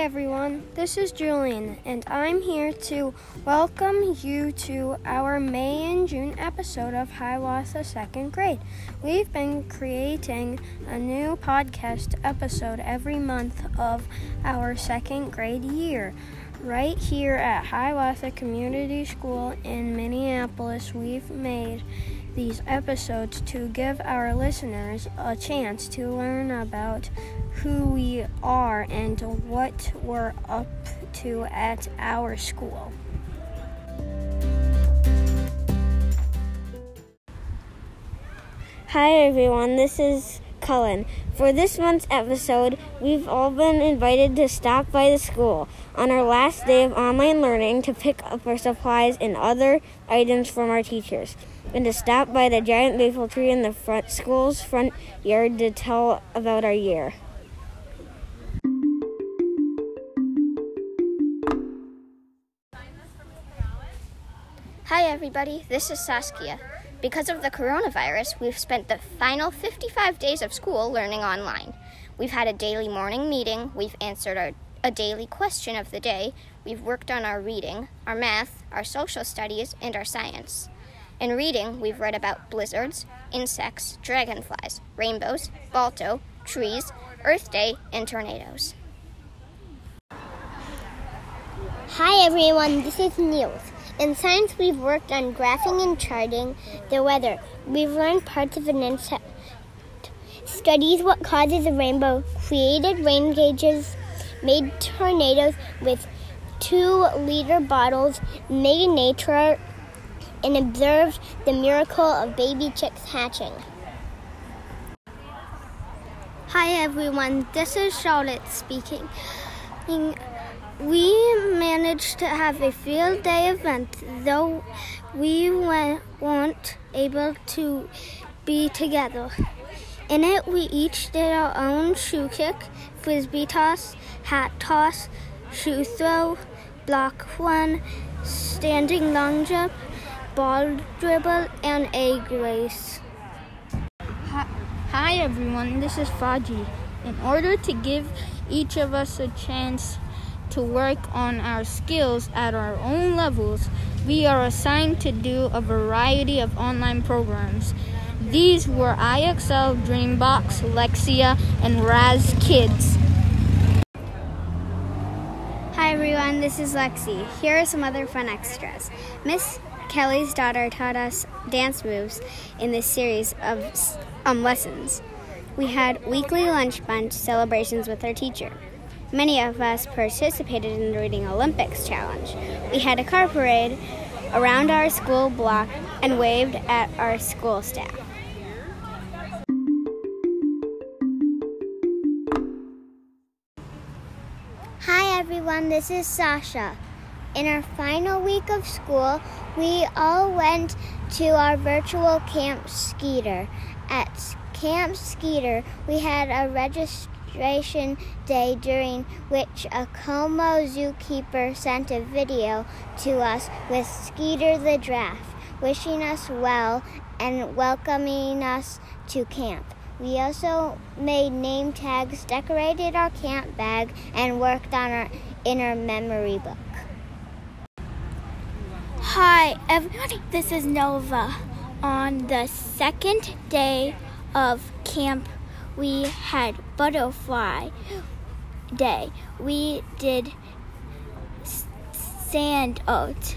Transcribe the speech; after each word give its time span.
everyone, 0.00 0.62
this 0.76 0.96
is 0.96 1.12
Julian, 1.12 1.76
and 1.84 2.02
I'm 2.06 2.40
here 2.40 2.72
to 2.72 3.12
welcome 3.44 4.16
you 4.22 4.50
to 4.50 4.96
our 5.04 5.38
May 5.38 5.92
and 5.92 6.08
June 6.08 6.34
episode 6.38 6.94
of 6.94 7.10
Hiawatha 7.10 7.84
Second 7.84 8.32
Grade. 8.32 8.60
We've 9.02 9.30
been 9.30 9.64
creating 9.64 10.58
a 10.88 10.98
new 10.98 11.36
podcast 11.36 12.14
episode 12.24 12.80
every 12.80 13.18
month 13.18 13.62
of 13.78 14.08
our 14.42 14.74
second 14.74 15.32
grade 15.32 15.64
year. 15.64 16.14
Right 16.62 16.96
here 16.96 17.34
at 17.34 17.66
Hiawatha 17.66 18.30
Community 18.30 19.04
School 19.04 19.54
in 19.64 19.94
Minneapolis, 19.94 20.94
we've 20.94 21.28
made 21.30 21.82
these 22.34 22.62
episodes 22.66 23.40
to 23.42 23.68
give 23.68 24.00
our 24.04 24.34
listeners 24.34 25.08
a 25.18 25.34
chance 25.36 25.88
to 25.88 26.14
learn 26.14 26.50
about 26.50 27.08
who 27.62 27.86
we 27.86 28.24
are 28.42 28.86
and 28.90 29.20
what 29.48 29.92
we're 30.02 30.32
up 30.48 30.66
to 31.12 31.44
at 31.50 31.88
our 31.98 32.36
school. 32.36 32.92
Hi 38.88 39.12
everyone, 39.26 39.76
this 39.76 39.98
is 40.00 40.40
Cullen. 40.70 41.04
For 41.34 41.52
this 41.52 41.80
month's 41.80 42.06
episode, 42.12 42.78
we've 43.00 43.26
all 43.26 43.50
been 43.50 43.82
invited 43.82 44.36
to 44.36 44.48
stop 44.48 44.92
by 44.92 45.10
the 45.10 45.18
school 45.18 45.66
on 45.96 46.12
our 46.12 46.22
last 46.22 46.64
day 46.64 46.84
of 46.84 46.92
online 46.92 47.40
learning 47.40 47.82
to 47.82 47.92
pick 47.92 48.22
up 48.24 48.46
our 48.46 48.56
supplies 48.56 49.18
and 49.20 49.36
other 49.36 49.80
items 50.08 50.48
from 50.48 50.70
our 50.70 50.84
teachers, 50.84 51.36
and 51.74 51.84
to 51.86 51.92
stop 51.92 52.32
by 52.32 52.48
the 52.48 52.60
giant 52.60 52.96
maple 52.96 53.26
tree 53.26 53.50
in 53.50 53.62
the 53.62 53.72
front 53.72 54.12
school's 54.12 54.62
front 54.62 54.92
yard 55.24 55.58
to 55.58 55.72
tell 55.72 56.22
about 56.36 56.64
our 56.64 56.72
year. 56.72 57.14
Hi, 64.84 65.02
everybody. 65.02 65.64
This 65.68 65.90
is 65.90 65.98
Saskia. 65.98 66.60
Because 67.02 67.30
of 67.30 67.40
the 67.40 67.50
coronavirus, 67.50 68.38
we've 68.40 68.58
spent 68.58 68.88
the 68.88 68.98
final 69.18 69.50
55 69.50 70.18
days 70.18 70.42
of 70.42 70.52
school 70.52 70.92
learning 70.92 71.20
online. 71.20 71.72
We've 72.18 72.30
had 72.30 72.46
a 72.46 72.52
daily 72.52 72.88
morning 72.88 73.30
meeting, 73.30 73.72
we've 73.74 73.96
answered 74.02 74.36
our, 74.36 74.50
a 74.84 74.90
daily 74.90 75.26
question 75.26 75.76
of 75.76 75.90
the 75.90 76.00
day, 76.00 76.34
we've 76.62 76.82
worked 76.82 77.10
on 77.10 77.24
our 77.24 77.40
reading, 77.40 77.88
our 78.06 78.14
math, 78.14 78.62
our 78.70 78.84
social 78.84 79.24
studies, 79.24 79.74
and 79.80 79.96
our 79.96 80.04
science. 80.04 80.68
In 81.18 81.38
reading, 81.38 81.80
we've 81.80 82.00
read 82.00 82.14
about 82.14 82.50
blizzards, 82.50 83.06
insects, 83.32 83.98
dragonflies, 84.02 84.82
rainbows, 84.96 85.50
balto, 85.72 86.20
trees, 86.44 86.92
Earth 87.24 87.50
Day, 87.50 87.76
and 87.94 88.06
tornadoes. 88.06 88.74
Hi 91.88 92.26
everyone, 92.26 92.82
this 92.82 93.00
is 93.00 93.16
Niels. 93.16 93.72
In 94.00 94.14
science, 94.14 94.56
we've 94.56 94.78
worked 94.78 95.12
on 95.12 95.34
graphing 95.34 95.82
and 95.82 95.98
charting 95.98 96.56
the 96.88 97.02
weather. 97.02 97.38
We've 97.66 97.90
learned 97.90 98.24
parts 98.24 98.56
of 98.56 98.66
an 98.66 98.82
insect, 98.82 99.22
studied 100.46 101.04
what 101.04 101.22
causes 101.22 101.66
a 101.66 101.72
rainbow, 101.72 102.24
created 102.46 103.04
rain 103.04 103.34
gauges, 103.34 103.94
made 104.42 104.72
tornadoes 104.80 105.52
with 105.82 106.06
two 106.60 107.08
liter 107.18 107.60
bottles, 107.60 108.22
made 108.48 108.88
nature 108.88 109.58
and 110.42 110.56
observed 110.56 111.20
the 111.44 111.52
miracle 111.52 112.02
of 112.02 112.36
baby 112.36 112.72
chicks 112.74 113.04
hatching. 113.04 113.52
Hi 116.46 116.82
everyone, 116.82 117.46
this 117.52 117.76
is 117.76 118.00
Charlotte 118.00 118.48
speaking 118.48 119.06
we 120.80 121.12
managed 121.90 122.20
to 122.20 122.26
have 122.26 122.62
a 122.62 122.70
field 122.70 123.20
day 123.24 123.48
event, 123.48 123.96
though 124.24 124.62
we 125.12 125.50
weren't 125.50 126.76
able 126.94 127.34
to 127.46 127.88
be 128.44 128.68
together. 128.68 129.28
In 130.08 130.22
it, 130.22 130.46
we 130.46 130.60
each 130.82 131.10
did 131.10 131.32
our 131.32 131.52
own 131.56 131.96
shoe 131.96 132.28
kick, 132.28 132.54
frisbee 133.00 133.44
toss, 133.44 133.96
hat 134.22 134.52
toss, 134.60 135.08
shoe 135.52 135.82
throw, 135.82 136.38
block 136.86 137.26
run, 137.40 137.82
standing 138.22 139.12
long 139.12 139.44
jump, 139.44 139.72
ball 140.36 140.76
dribble, 141.00 141.48
and 141.64 141.88
egg 141.92 142.30
race. 142.30 143.00
Hi 144.92 145.14
everyone, 145.14 145.80
this 145.80 145.98
is 145.98 146.08
Faji. 146.08 146.64
In 147.04 147.20
order 147.22 147.56
to 147.56 147.72
give 147.72 148.06
each 148.48 148.76
of 148.76 148.94
us 148.94 149.18
a 149.18 149.26
chance 149.28 149.98
to 150.50 150.60
work 150.62 150.98
on 151.14 151.40
our 151.40 151.64
skills 151.64 152.28
at 152.34 152.54
our 152.54 152.76
own 152.76 153.16
levels, 153.16 153.68
we 154.06 154.26
are 154.26 154.44
assigned 154.44 155.00
to 155.00 155.12
do 155.12 155.48
a 155.52 155.60
variety 155.60 156.40
of 156.40 156.56
online 156.58 157.02
programs. 157.02 157.74
These 158.20 158.68
were 158.68 158.94
IXL, 158.94 159.82
Dreambox, 159.86 160.60
Lexia, 160.72 161.38
and 161.62 161.84
Raz 161.84 162.34
Kids. 162.40 162.96
Hi 165.74 165.92
everyone, 165.92 166.40
this 166.40 166.58
is 166.58 166.74
Lexi. 166.74 167.26
Here 167.40 167.58
are 167.58 167.66
some 167.66 167.82
other 167.82 168.06
fun 168.06 168.28
extras. 168.28 168.90
Miss 169.24 169.58
Kelly's 169.88 170.34
daughter 170.34 170.68
taught 170.68 170.96
us 170.96 171.26
dance 171.48 171.84
moves 171.84 172.20
in 172.58 172.72
this 172.72 172.86
series 172.86 173.34
of 173.42 173.64
um, 174.24 174.42
lessons. 174.42 175.02
We 175.56 175.66
had 175.68 176.06
weekly 176.06 176.44
lunch 176.44 176.86
bunch 176.86 177.12
celebrations 177.12 177.88
with 177.88 178.04
our 178.04 178.14
teacher. 178.14 178.52
Many 179.12 179.40
of 179.42 179.60
us 179.60 179.86
participated 179.86 180.70
in 180.70 180.92
the 180.92 181.00
Reading 181.00 181.26
Olympics 181.26 181.88
challenge. 181.88 182.32
We 182.70 182.78
had 182.78 183.00
a 183.00 183.04
car 183.04 183.26
parade 183.26 183.76
around 184.32 184.70
our 184.70 184.88
school 184.88 185.30
block 185.30 185.68
and 186.00 186.16
waved 186.16 186.54
at 186.54 186.88
our 186.96 187.18
school 187.18 187.60
staff. 187.60 187.90
Hi 194.82 195.18
everyone, 195.18 195.70
this 195.70 195.90
is 195.90 196.06
Sasha. 196.06 196.76
In 197.34 197.48
our 197.48 197.62
final 197.62 198.20
week 198.20 198.48
of 198.48 198.64
school, 198.64 199.20
we 199.58 199.88
all 199.96 200.30
went 200.30 200.76
to 201.16 201.30
our 201.30 201.56
virtual 201.56 202.20
Camp 202.28 202.68
Skeeter. 202.68 203.48
At 203.88 204.36
Camp 204.52 204.94
Skeeter, 204.94 205.64
we 205.88 205.98
had 205.98 206.28
a 206.28 206.52
registration 206.52 207.09
registration 207.34 207.96
day 208.26 208.56
during 208.60 209.04
which 209.28 209.66
a 209.72 209.86
Como 209.86 210.66
zookeeper 210.66 211.56
sent 211.56 211.90
a 211.90 212.00
video 212.00 212.64
to 212.98 213.18
us 213.18 213.48
with 213.68 213.86
Skeeter 213.86 214.58
the 214.58 214.78
giraffe, 214.78 215.34
wishing 215.60 216.02
us 216.02 216.28
well 216.28 216.82
and 217.18 217.56
welcoming 217.56 218.42
us 218.42 218.80
to 219.08 219.24
camp. 219.26 219.74
We 219.98 220.18
also 220.18 220.78
made 220.96 221.30
name 221.30 221.72
tags, 221.72 222.24
decorated 222.24 222.96
our 222.96 223.10
camp 223.10 223.56
bag, 223.56 223.92
and 224.14 224.40
worked 224.40 224.72
on 224.72 224.90
our 224.90 225.10
inner 225.44 225.74
memory 225.74 226.38
book. 226.38 226.56
Hi, 229.00 229.56
everybody. 229.68 230.22
This 230.30 230.52
is 230.52 230.64
Nova. 230.64 231.34
On 231.82 232.26
the 232.26 232.46
second 232.46 233.34
day 233.48 233.94
of 234.34 234.72
camp 234.84 235.28
we 235.80 236.02
had 236.02 236.54
butterfly 236.76 237.70
day. 238.76 239.10
We 239.38 239.82
did 239.98 240.30
sand 241.92 242.82
art, 242.86 243.36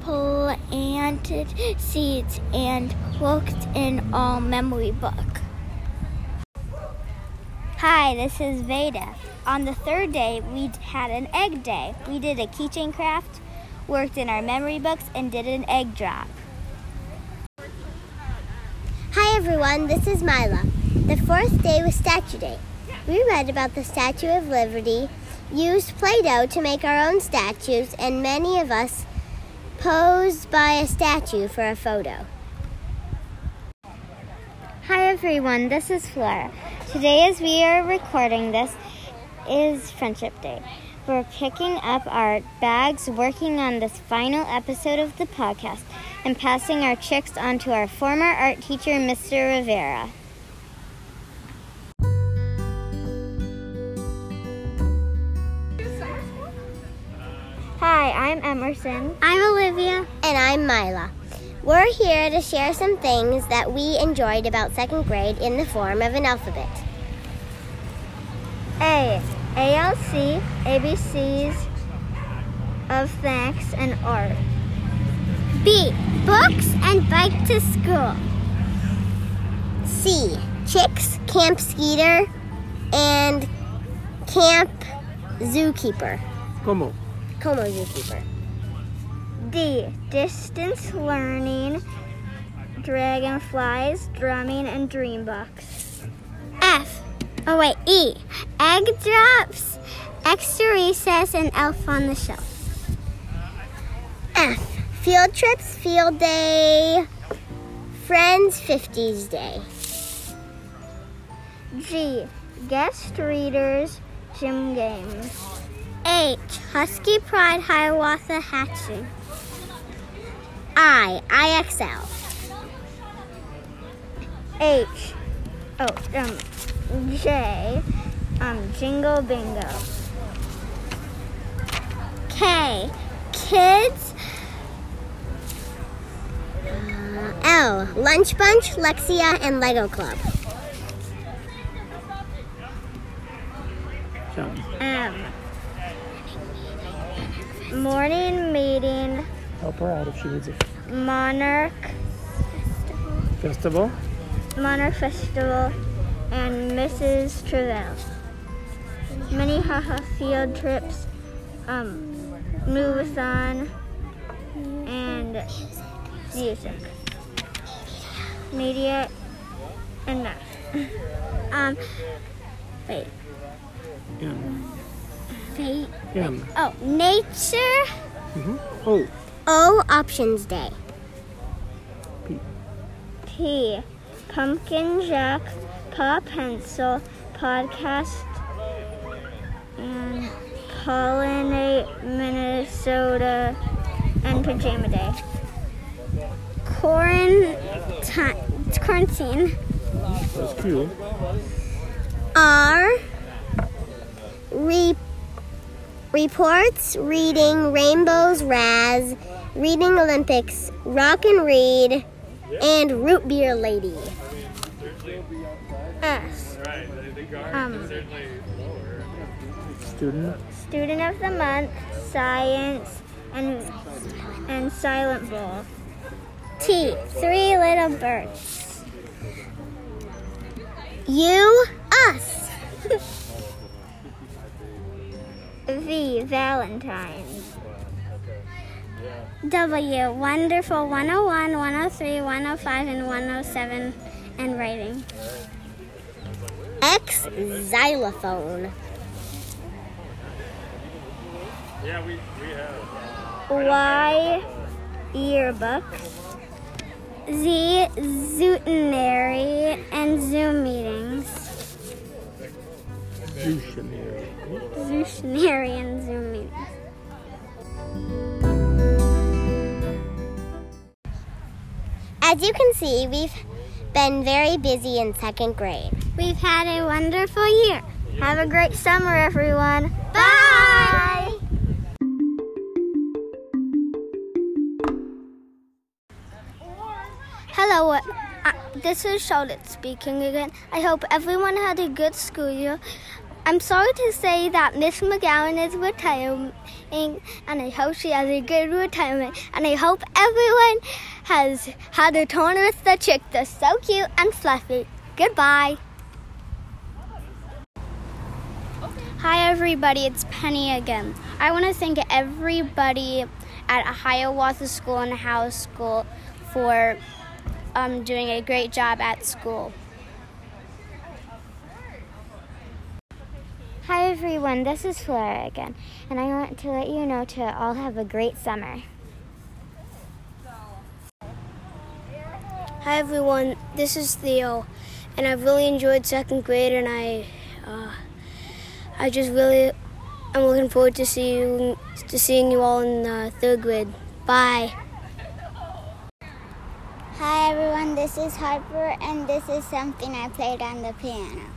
planted 0.00 1.48
seeds, 1.80 2.40
and 2.52 2.94
worked 3.20 3.66
in 3.74 4.14
our 4.14 4.40
memory 4.40 4.92
book. 4.92 5.40
Hi, 7.78 8.14
this 8.14 8.40
is 8.40 8.60
Veda. 8.60 9.16
On 9.44 9.64
the 9.64 9.74
third 9.74 10.12
day, 10.12 10.40
we 10.52 10.70
had 10.80 11.10
an 11.10 11.26
egg 11.34 11.64
day. 11.64 11.96
We 12.08 12.20
did 12.20 12.38
a 12.38 12.46
keychain 12.46 12.94
craft, 12.94 13.40
worked 13.88 14.16
in 14.16 14.28
our 14.28 14.40
memory 14.40 14.78
books, 14.78 15.10
and 15.16 15.32
did 15.32 15.48
an 15.48 15.68
egg 15.68 15.96
drop. 15.96 16.28
Hi 19.16 19.32
everyone, 19.46 19.86
this 19.86 20.06
is 20.06 20.22
Mila. 20.22 20.62
The 21.04 21.18
fourth 21.18 21.62
day 21.62 21.82
was 21.84 21.94
Statue 21.94 22.38
Day. 22.38 22.58
We 23.06 23.22
read 23.24 23.50
about 23.50 23.74
the 23.74 23.84
Statue 23.84 24.30
of 24.30 24.48
Liberty, 24.48 25.10
used 25.52 25.94
Play 25.98 26.22
Doh 26.22 26.46
to 26.46 26.62
make 26.62 26.82
our 26.82 27.06
own 27.06 27.20
statues, 27.20 27.94
and 27.98 28.22
many 28.22 28.58
of 28.58 28.70
us 28.70 29.04
posed 29.76 30.50
by 30.50 30.72
a 30.72 30.86
statue 30.86 31.46
for 31.46 31.68
a 31.68 31.76
photo. 31.76 32.24
Hi 34.86 35.08
everyone, 35.08 35.68
this 35.68 35.90
is 35.90 36.08
Flora. 36.08 36.50
Today, 36.90 37.28
as 37.28 37.38
we 37.38 37.62
are 37.62 37.84
recording 37.84 38.50
this, 38.50 38.74
is 39.46 39.90
Friendship 39.90 40.40
Day. 40.40 40.62
We're 41.06 41.24
picking 41.24 41.76
up 41.82 42.06
our 42.06 42.40
bags, 42.62 43.10
working 43.10 43.58
on 43.58 43.80
this 43.80 43.98
final 43.98 44.46
episode 44.46 45.00
of 45.00 45.18
the 45.18 45.26
podcast 45.26 45.82
and 46.24 46.38
passing 46.38 46.78
our 46.78 46.96
chicks 46.96 47.36
on 47.36 47.58
to 47.60 47.72
our 47.72 47.86
former 47.86 48.24
art 48.24 48.60
teacher, 48.62 48.92
Mr. 48.92 49.58
Rivera. 49.58 50.08
Hi, 57.80 58.10
I'm 58.12 58.42
Emerson. 58.42 59.14
I'm 59.20 59.52
Olivia. 59.52 60.06
And 60.22 60.38
I'm 60.38 60.66
Mila. 60.66 61.10
We're 61.62 61.92
here 61.92 62.30
to 62.30 62.40
share 62.40 62.72
some 62.72 62.96
things 62.98 63.46
that 63.48 63.72
we 63.72 63.98
enjoyed 63.98 64.46
about 64.46 64.72
second 64.72 65.06
grade 65.06 65.38
in 65.38 65.58
the 65.58 65.66
form 65.66 66.00
of 66.00 66.14
an 66.14 66.24
alphabet. 66.24 66.68
A. 68.80 69.20
ALC, 69.56 70.42
ABCs 70.64 71.54
of 72.90 73.10
facts 73.10 73.72
and 73.74 73.94
art. 74.04 74.36
B. 75.64 75.90
Books 76.26 76.74
and 76.84 77.08
bike 77.10 77.46
to 77.48 77.60
school. 77.60 78.16
C. 79.84 80.38
Chicks, 80.66 81.18
Camp 81.26 81.60
Skeeter, 81.60 82.26
and 82.94 83.46
Camp 84.26 84.70
Zookeeper. 85.40 86.18
Como? 86.64 86.94
Como 87.40 87.62
Zookeeper. 87.62 88.22
D. 89.50 89.86
Distance 90.10 90.94
learning, 90.94 91.82
dragonflies, 92.80 94.08
drumming, 94.14 94.66
and 94.66 94.88
dream 94.88 95.26
dreambox. 95.26 96.08
F. 96.62 97.02
Oh 97.46 97.58
wait, 97.58 97.76
E. 97.86 98.14
Egg 98.58 98.84
drops, 99.02 99.78
extra 100.24 100.72
recess, 100.72 101.34
and 101.34 101.50
elf 101.54 101.86
on 101.86 102.06
the 102.06 102.14
shelf. 102.14 102.96
F. 104.34 104.73
Field 105.04 105.34
trips, 105.34 105.76
field 105.76 106.18
day, 106.18 107.06
friends, 108.06 108.58
50s 108.58 109.28
day. 109.28 109.60
G. 111.78 112.26
Guest 112.70 113.18
readers, 113.18 114.00
gym 114.40 114.74
games. 114.74 115.60
H. 116.06 116.38
Husky 116.72 117.18
Pride 117.18 117.60
Hiawatha 117.60 118.40
hatching. 118.40 119.06
I. 120.74 121.20
IXL. 121.28 122.08
H. 124.58 125.12
Oh, 125.80 126.18
um, 126.18 127.14
J. 127.18 127.82
Um, 128.40 128.72
Jingle 128.78 129.20
Bingo. 129.20 129.68
K. 132.30 132.90
Kids. 133.32 134.03
L. 137.54 137.86
Lunch 137.94 138.36
Bunch, 138.36 138.70
Lexia, 138.72 139.38
and 139.40 139.60
Lego 139.60 139.86
Club. 139.86 140.18
John. 144.34 144.64
M. 144.80 145.14
Morning 147.80 148.52
meeting, 148.52 149.24
Help 149.60 149.76
her 149.76 149.92
out 149.92 150.08
if 150.08 150.20
she 150.20 150.28
needs 150.30 150.48
it. 150.48 150.64
Monarch, 150.88 151.72
Festival. 153.40 153.88
Monarch 154.56 154.94
Festival, 154.94 155.72
and 156.32 156.72
Mrs. 156.72 157.48
Travell. 157.48 157.94
Minnehaha 159.30 159.98
field 160.18 160.56
trips, 160.56 161.06
um, 161.68 162.12
Movathon, 162.66 163.70
and 164.88 165.34
music, 166.34 166.72
media, 168.54 169.08
and 170.06 170.22
math. 170.22 170.56
Um, 171.52 171.76
Wait, 172.88 173.06
M. 174.20 174.72
fate. 175.54 175.86
M. 176.16 176.44
Oh, 176.56 176.74
nature. 176.82 177.84
Mm-hmm. 178.34 178.56
O. 178.88 179.06
O. 179.46 179.82
Options 179.88 180.46
Day. 180.46 180.70
P. 182.26 182.40
P. 183.24 183.80
Pumpkin 184.28 185.02
Jack, 185.02 185.42
Paw 185.92 186.18
Pencil, 186.26 187.00
Podcast, 187.34 188.16
and 189.78 190.28
Pollinate 190.82 192.02
Minnesota, 192.02 193.54
and 194.24 194.44
Pajama 194.44 194.88
Day. 194.88 195.12
Quarantine. 198.10 198.80
Quarantine. 198.80 199.56
That's 200.36 200.60
Q. 200.62 200.90
R. 202.36 202.90
Re- 204.50 204.96
reports, 206.12 206.96
reading, 206.96 207.72
rainbows, 207.72 208.42
Raz, 208.42 209.16
reading 209.54 209.98
Olympics, 209.98 210.70
rock 210.84 211.24
and 211.24 211.44
read, 211.44 212.04
and 212.62 213.04
root 213.04 213.26
beer 213.26 213.54
lady. 213.54 213.94
S. 216.02 216.58
Um, 217.52 217.88
Student. 219.80 220.36
Student 220.68 221.00
of 221.02 221.18
the 221.20 221.30
Month, 221.30 221.70
Science, 222.10 223.02
and 223.32 223.62
and 224.48 224.72
Silent 224.72 225.30
Ball. 225.30 225.64
T. 226.66 226.96
Three 227.20 227.58
little 227.58 227.90
birds. 227.98 228.82
You, 231.06 231.66
us. 232.08 232.48
V. 235.68 236.22
Valentine's. 236.22 237.54
W. 239.46 240.12
Wonderful 240.12 240.88
101, 240.88 241.52
103, 241.52 242.20
105, 242.22 242.88
and 242.88 243.06
107, 243.06 243.94
and 244.38 244.58
writing. 244.58 245.04
X. 246.80 247.28
Xylophone. 247.68 248.72
Y. 253.50 254.42
Yearbook. 255.12 255.84
Z. 257.26 257.88
Zootinary 257.96 259.82
and 259.92 260.20
Zoom 260.22 260.64
meetings. 260.64 261.24
Zootionary. 263.36 264.24
And 265.80 266.04
Zoom 266.04 266.32
meetings. 266.32 266.52
As 272.22 272.42
you 272.42 272.52
can 272.52 272.74
see, 272.74 273.06
we've 273.06 273.32
been 273.92 274.24
very 274.24 274.56
busy 274.56 274.98
in 274.98 275.14
second 275.14 275.56
grade. 275.56 275.90
We've 276.16 276.36
had 276.36 276.66
a 276.66 276.84
wonderful 276.84 277.46
year. 277.66 277.82
Have 278.20 278.38
a 278.38 278.46
great 278.46 278.74
summer, 278.74 279.14
everyone. 279.14 279.92
Bye! 280.12 280.33
Hello, 287.66 287.92
uh, 287.92 288.00
uh, 288.44 288.52
this 288.74 289.06
is 289.06 289.24
Charlotte 289.24 289.66
speaking 289.66 290.22
again. 290.22 290.52
I 290.70 290.82
hope 290.82 291.02
everyone 291.10 291.56
had 291.56 291.80
a 291.80 291.88
good 291.88 292.14
school 292.14 292.50
year. 292.50 292.78
I'm 293.46 293.58
sorry 293.58 293.90
to 293.90 294.12
say 294.12 294.50
that 294.50 294.76
Miss 294.76 295.00
McGowan 295.00 295.56
is 295.66 295.74
retiring, 295.74 296.52
and 296.92 297.62
I 297.62 297.70
hope 297.70 297.94
she 297.94 298.10
has 298.10 298.28
a 298.28 298.42
good 298.42 298.70
retirement. 298.70 299.42
And 299.54 299.66
I 299.66 299.76
hope 299.76 300.02
everyone 300.14 300.78
has 301.22 301.70
had 301.92 302.14
a 302.16 302.26
turn 302.26 302.56
with 302.56 302.84
the 302.84 302.96
chick 302.96 303.22
that's 303.32 303.48
so 303.48 303.78
cute 303.78 304.10
and 304.18 304.34
fluffy. 304.34 304.86
Goodbye. 305.16 305.78
Hi, 309.20 309.50
everybody. 309.50 310.04
It's 310.04 310.26
Penny 310.30 310.76
again. 310.76 311.14
I 311.40 311.50
want 311.50 311.64
to 311.64 311.72
thank 311.72 311.98
everybody 312.10 313.24
at 313.70 313.86
Hiawatha 313.86 314.68
School 314.68 314.98
and 314.98 315.14
Howe 315.14 315.48
School 315.48 316.04
for 316.52 316.98
um, 317.74 318.04
doing 318.04 318.28
a 318.30 318.40
great 318.40 318.72
job 318.72 319.00
at 319.00 319.24
school. 319.24 319.72
Hi, 323.86 324.10
everyone. 324.10 324.64
This 324.64 324.84
is 324.84 324.98
Flora 325.00 325.46
again, 325.46 325.74
and 326.08 326.18
I 326.18 326.24
want 326.24 326.58
to 326.58 326.70
let 326.70 326.88
you 326.88 327.04
know 327.04 327.24
to 327.24 327.42
all 327.42 327.74
have 327.74 327.98
a 327.98 328.04
great 328.04 328.38
summer. 328.38 328.82
Hi 332.84 332.98
everyone, 332.98 333.56
this 333.76 333.96
is 333.96 334.14
Theo, 334.14 334.66
and 335.16 335.26
I've 335.26 335.42
really 335.42 335.66
enjoyed 335.66 336.04
second 336.04 336.44
grade, 336.44 336.74
and 336.74 336.86
I, 336.86 337.24
uh, 337.66 337.90
I 338.98 339.08
just 339.08 339.30
really, 339.30 339.72
I'm 340.34 340.42
looking 340.42 340.68
forward 340.68 340.94
to 340.96 341.06
see 341.06 341.32
you, 341.32 341.78
to 342.08 342.18
seeing 342.18 342.52
you 342.52 342.60
all 342.60 342.80
in 342.80 343.06
uh, 343.06 343.30
third 343.40 343.62
grade. 343.62 343.88
Bye. 344.26 344.83
Hi 347.24 347.50
everyone, 347.52 347.94
this 347.94 348.18
is 348.18 348.36
Harper, 348.36 348.98
and 349.00 349.26
this 349.26 349.48
is 349.48 349.64
something 349.64 350.14
I 350.14 350.28
played 350.28 350.60
on 350.60 350.82
the 350.82 350.92
piano. 351.00 351.53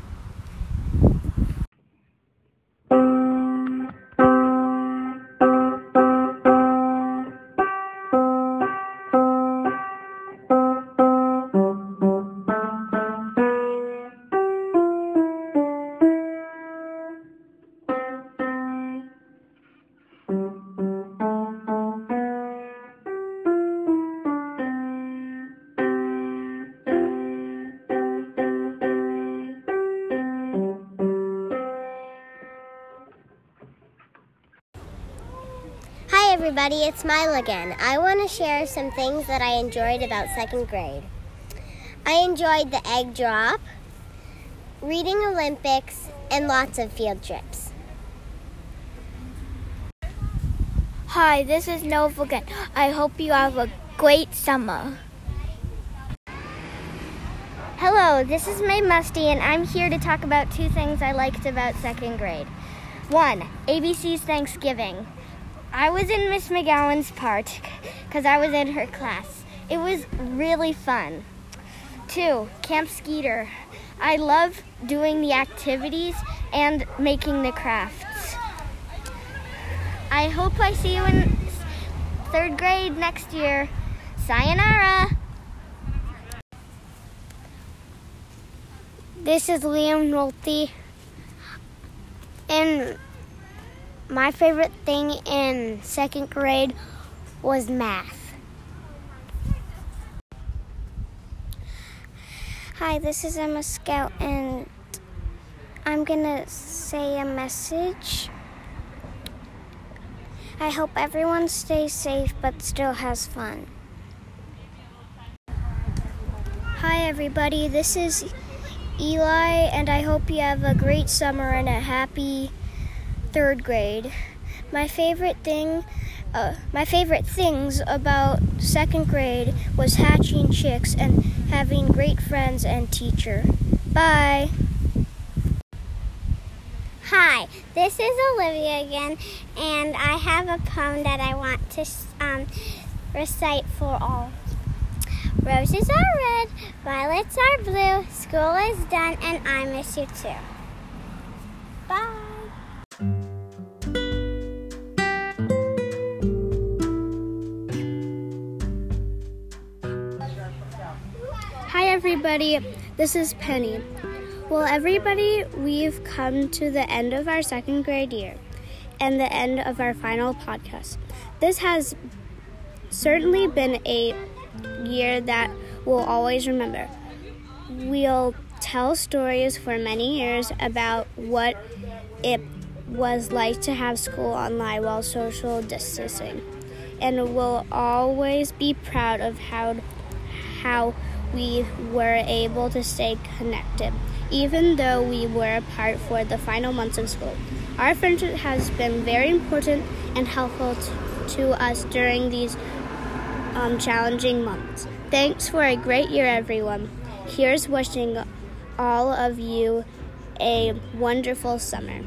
Everybody, 36.57 36.87
it's 36.87 37.05
Mila 37.05 37.37
again. 37.37 37.75
I 37.79 37.99
want 37.99 38.19
to 38.19 38.27
share 38.27 38.65
some 38.65 38.89
things 38.89 39.27
that 39.27 39.43
I 39.43 39.59
enjoyed 39.59 40.01
about 40.01 40.33
second 40.33 40.67
grade. 40.67 41.03
I 42.03 42.13
enjoyed 42.13 42.71
the 42.71 42.81
egg 42.87 43.13
drop, 43.13 43.61
reading 44.81 45.17
Olympics, 45.17 46.09
and 46.31 46.47
lots 46.47 46.79
of 46.79 46.91
field 46.91 47.21
trips. 47.21 47.71
Hi, 51.09 51.43
this 51.43 51.67
is 51.67 51.83
Nova 51.83 52.23
again. 52.23 52.45
I 52.75 52.89
hope 52.89 53.19
you 53.19 53.33
have 53.33 53.55
a 53.57 53.69
great 53.95 54.33
summer. 54.33 54.97
Hello, 57.77 58.23
this 58.23 58.47
is 58.47 58.63
May 58.63 58.81
Musty, 58.81 59.27
and 59.27 59.43
I'm 59.43 59.63
here 59.63 59.91
to 59.91 59.99
talk 59.99 60.23
about 60.23 60.49
two 60.49 60.69
things 60.69 61.03
I 61.03 61.11
liked 61.11 61.45
about 61.45 61.75
second 61.75 62.17
grade. 62.17 62.47
One, 63.09 63.43
ABC's 63.67 64.21
Thanksgiving. 64.21 65.05
I 65.71 65.89
was 65.89 66.09
in 66.09 66.29
Miss 66.29 66.49
McGowan's 66.49 67.11
part 67.11 67.61
because 68.07 68.25
I 68.25 68.37
was 68.37 68.53
in 68.53 68.73
her 68.73 68.87
class. 68.87 69.43
It 69.69 69.77
was 69.77 70.05
really 70.19 70.73
fun. 70.73 71.23
Two, 72.07 72.49
Camp 72.61 72.89
Skeeter. 72.89 73.49
I 73.99 74.15
love 74.15 74.63
doing 74.85 75.21
the 75.21 75.33
activities 75.33 76.15
and 76.53 76.85
making 76.97 77.43
the 77.43 77.51
crafts. 77.51 78.35
I 80.09 80.29
hope 80.29 80.59
I 80.59 80.73
see 80.73 80.95
you 80.95 81.05
in 81.05 81.37
third 82.31 82.57
grade 82.57 82.97
next 82.97 83.33
year. 83.33 83.69
Sayonara! 84.25 85.17
This 89.21 89.49
is 89.49 89.63
Liam 89.63 90.09
Nolte. 90.09 90.69
And 92.49 92.97
my 94.09 94.31
favorite 94.31 94.71
thing 94.85 95.11
in 95.25 95.81
second 95.83 96.29
grade 96.29 96.73
was 97.41 97.69
math. 97.69 98.33
Hi, 102.75 102.99
this 102.99 103.23
is 103.23 103.37
Emma 103.37 103.63
Scout, 103.63 104.13
and 104.19 104.69
I'm 105.85 106.03
gonna 106.03 106.47
say 106.47 107.19
a 107.19 107.25
message. 107.25 108.29
I 110.59 110.69
hope 110.69 110.91
everyone 110.95 111.47
stays 111.49 111.93
safe 111.93 112.33
but 112.41 112.61
still 112.61 112.93
has 112.93 113.27
fun. 113.27 113.67
Hi, 116.77 117.07
everybody. 117.07 117.67
This 117.67 117.95
is 117.95 118.31
Eli, 118.99 119.69
and 119.73 119.89
I 119.89 120.01
hope 120.01 120.29
you 120.29 120.39
have 120.39 120.63
a 120.63 120.73
great 120.73 121.09
summer 121.09 121.49
and 121.49 121.67
a 121.67 121.79
happy 121.79 122.51
third 123.27 123.63
grade. 123.63 124.11
My 124.71 124.87
favorite 124.87 125.37
thing, 125.37 125.85
uh, 126.33 126.55
my 126.73 126.85
favorite 126.85 127.25
things 127.25 127.81
about 127.87 128.39
second 128.59 129.07
grade 129.07 129.53
was 129.77 129.95
hatching 129.95 130.51
chicks 130.51 130.95
and 130.95 131.23
having 131.49 131.87
great 131.87 132.21
friends 132.21 132.65
and 132.65 132.91
teacher. 132.91 133.43
Bye. 133.93 134.49
Hi, 137.09 137.47
this 137.73 137.99
is 137.99 138.19
Olivia 138.33 138.81
again, 138.81 139.17
and 139.57 139.95
I 139.95 140.17
have 140.17 140.49
a 140.49 140.61
poem 140.63 141.03
that 141.03 141.21
I 141.21 141.35
want 141.35 141.69
to 141.71 141.85
um, 142.19 142.47
recite 143.15 143.65
for 143.65 143.97
all. 144.01 144.31
Roses 145.41 145.89
are 145.89 146.17
red, 146.17 146.49
violets 146.83 147.37
are 147.37 147.63
blue, 147.63 148.05
school 148.11 148.55
is 148.55 148.83
done, 148.89 149.17
and 149.21 149.47
I 149.47 149.63
miss 149.65 149.95
you 149.95 150.05
too. 150.21 150.56
Everybody. 162.27 162.77
This 162.97 163.15
is 163.15 163.33
Penny. 163.35 163.81
Well, 164.49 164.63
everybody, 164.63 165.45
we've 165.55 166.03
come 166.03 166.49
to 166.49 166.69
the 166.69 166.89
end 166.91 167.13
of 167.13 167.25
our 167.29 167.41
second 167.41 167.83
grade 167.83 168.11
year 168.11 168.35
and 168.99 169.17
the 169.17 169.31
end 169.31 169.61
of 169.61 169.79
our 169.79 169.93
final 169.93 170.33
podcast. 170.33 170.97
This 171.39 171.59
has 171.59 171.95
certainly 172.89 173.47
been 173.47 173.79
a 173.85 174.13
year 174.83 175.21
that 175.21 175.51
we'll 175.85 176.03
always 176.03 176.49
remember. 176.49 176.89
We'll 177.69 178.35
tell 178.59 178.97
stories 178.97 179.57
for 179.57 179.77
many 179.77 180.19
years 180.19 180.51
about 180.59 181.07
what 181.15 181.55
it 182.23 182.41
was 182.89 183.31
like 183.31 183.61
to 183.61 183.73
have 183.73 183.97
school 183.97 184.31
online 184.31 184.83
while 184.83 185.01
social 185.01 185.61
distancing. 185.61 186.41
And 186.99 187.33
we'll 187.33 187.65
always 187.71 188.51
be 188.51 188.73
proud 188.73 189.21
of 189.21 189.39
how 189.39 189.77
how 190.61 190.93
we 191.33 191.65
were 191.91 192.23
able 192.25 192.69
to 192.69 192.83
stay 192.83 193.17
connected, 193.37 193.93
even 194.31 194.75
though 194.75 195.01
we 195.01 195.27
were 195.27 195.57
apart 195.57 195.97
for 195.97 196.23
the 196.23 196.37
final 196.37 196.73
months 196.73 196.97
of 196.97 197.09
school. 197.09 197.35
Our 197.77 197.93
friendship 197.93 198.35
has 198.37 198.69
been 198.71 199.03
very 199.03 199.29
important 199.29 199.85
and 200.15 200.27
helpful 200.27 200.75
t- 200.75 201.35
to 201.35 201.51
us 201.61 201.83
during 201.85 202.29
these 202.29 202.57
um, 203.53 203.77
challenging 203.79 204.43
months. 204.43 204.87
Thanks 205.11 205.47
for 205.49 205.63
a 205.63 205.75
great 205.75 206.09
year, 206.09 206.25
everyone. 206.25 206.89
Here's 207.27 207.67
wishing 207.67 208.17
all 208.77 209.11
of 209.11 209.39
you 209.39 209.85
a 210.39 210.73
wonderful 210.93 211.59
summer. 211.59 212.01